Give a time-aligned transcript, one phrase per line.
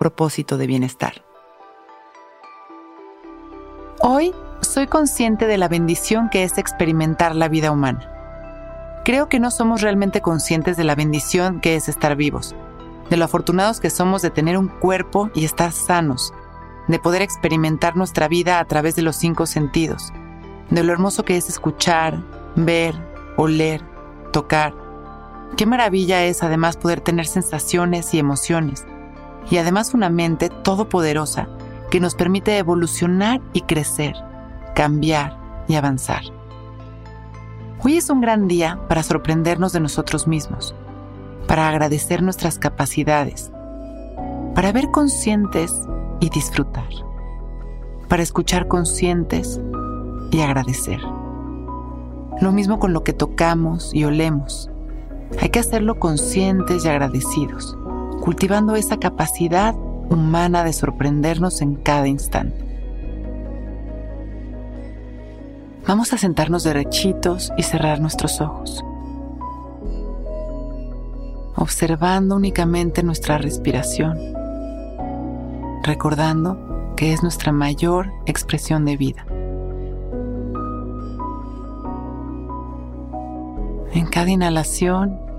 [0.00, 1.22] Propósito de bienestar.
[4.00, 8.10] Hoy soy consciente de la bendición que es experimentar la vida humana.
[9.04, 12.54] Creo que no somos realmente conscientes de la bendición que es estar vivos,
[13.10, 16.32] de lo afortunados que somos de tener un cuerpo y estar sanos,
[16.88, 20.14] de poder experimentar nuestra vida a través de los cinco sentidos,
[20.70, 22.22] de lo hermoso que es escuchar,
[22.56, 22.94] ver,
[23.36, 23.84] oler,
[24.32, 24.72] tocar.
[25.58, 28.86] Qué maravilla es además poder tener sensaciones y emociones,
[29.48, 31.48] y además una mente todopoderosa
[31.90, 34.14] que nos permite evolucionar y crecer,
[34.74, 35.36] cambiar
[35.68, 36.22] y avanzar.
[37.82, 40.74] Hoy es un gran día para sorprendernos de nosotros mismos,
[41.46, 43.50] para agradecer nuestras capacidades,
[44.54, 45.72] para ver conscientes
[46.20, 46.88] y disfrutar,
[48.08, 49.60] para escuchar conscientes
[50.30, 51.00] y agradecer.
[52.40, 54.70] Lo mismo con lo que tocamos y olemos.
[55.40, 57.76] Hay que hacerlo conscientes y agradecidos
[58.20, 59.74] cultivando esa capacidad
[60.10, 62.64] humana de sorprendernos en cada instante.
[65.86, 68.84] Vamos a sentarnos derechitos y cerrar nuestros ojos,
[71.56, 74.18] observando únicamente nuestra respiración,
[75.82, 79.24] recordando que es nuestra mayor expresión de vida.
[83.92, 85.29] En cada inhalación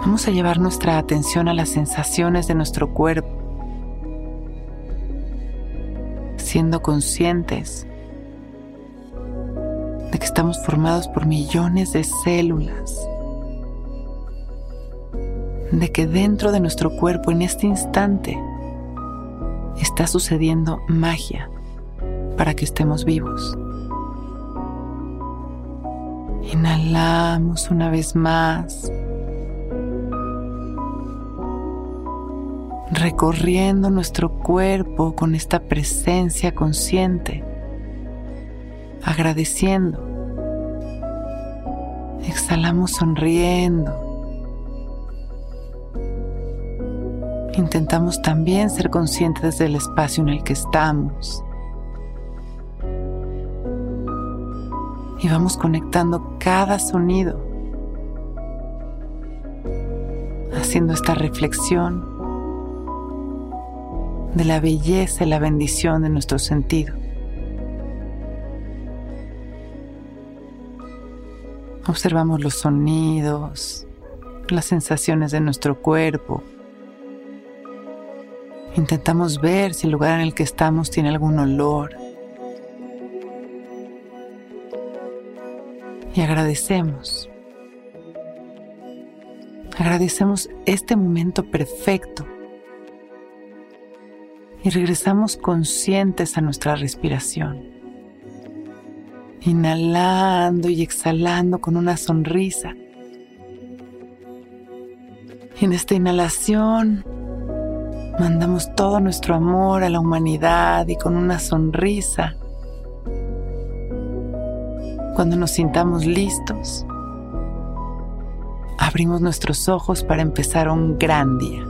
[0.00, 3.28] Vamos a llevar nuestra atención a las sensaciones de nuestro cuerpo,
[6.38, 7.86] siendo conscientes
[10.10, 12.98] de que estamos formados por millones de células,
[15.70, 18.42] de que dentro de nuestro cuerpo en este instante
[19.78, 21.50] está sucediendo magia
[22.38, 23.54] para que estemos vivos.
[26.50, 28.90] Inhalamos una vez más.
[33.00, 37.42] Recorriendo nuestro cuerpo con esta presencia consciente,
[39.02, 40.06] agradeciendo.
[42.26, 43.90] Exhalamos sonriendo.
[47.54, 51.42] Intentamos también ser conscientes del espacio en el que estamos.
[55.20, 57.40] Y vamos conectando cada sonido,
[60.54, 62.09] haciendo esta reflexión
[64.34, 66.94] de la belleza y la bendición de nuestro sentido.
[71.86, 73.86] Observamos los sonidos,
[74.48, 76.42] las sensaciones de nuestro cuerpo.
[78.76, 81.90] Intentamos ver si el lugar en el que estamos tiene algún olor.
[86.14, 87.28] Y agradecemos.
[89.76, 92.26] Agradecemos este momento perfecto
[94.70, 97.68] regresamos conscientes a nuestra respiración.
[99.42, 102.74] Inhalando y exhalando con una sonrisa.
[105.60, 107.04] En esta inhalación
[108.18, 112.34] mandamos todo nuestro amor a la humanidad y con una sonrisa.
[115.14, 116.86] Cuando nos sintamos listos,
[118.78, 121.69] abrimos nuestros ojos para empezar un gran día.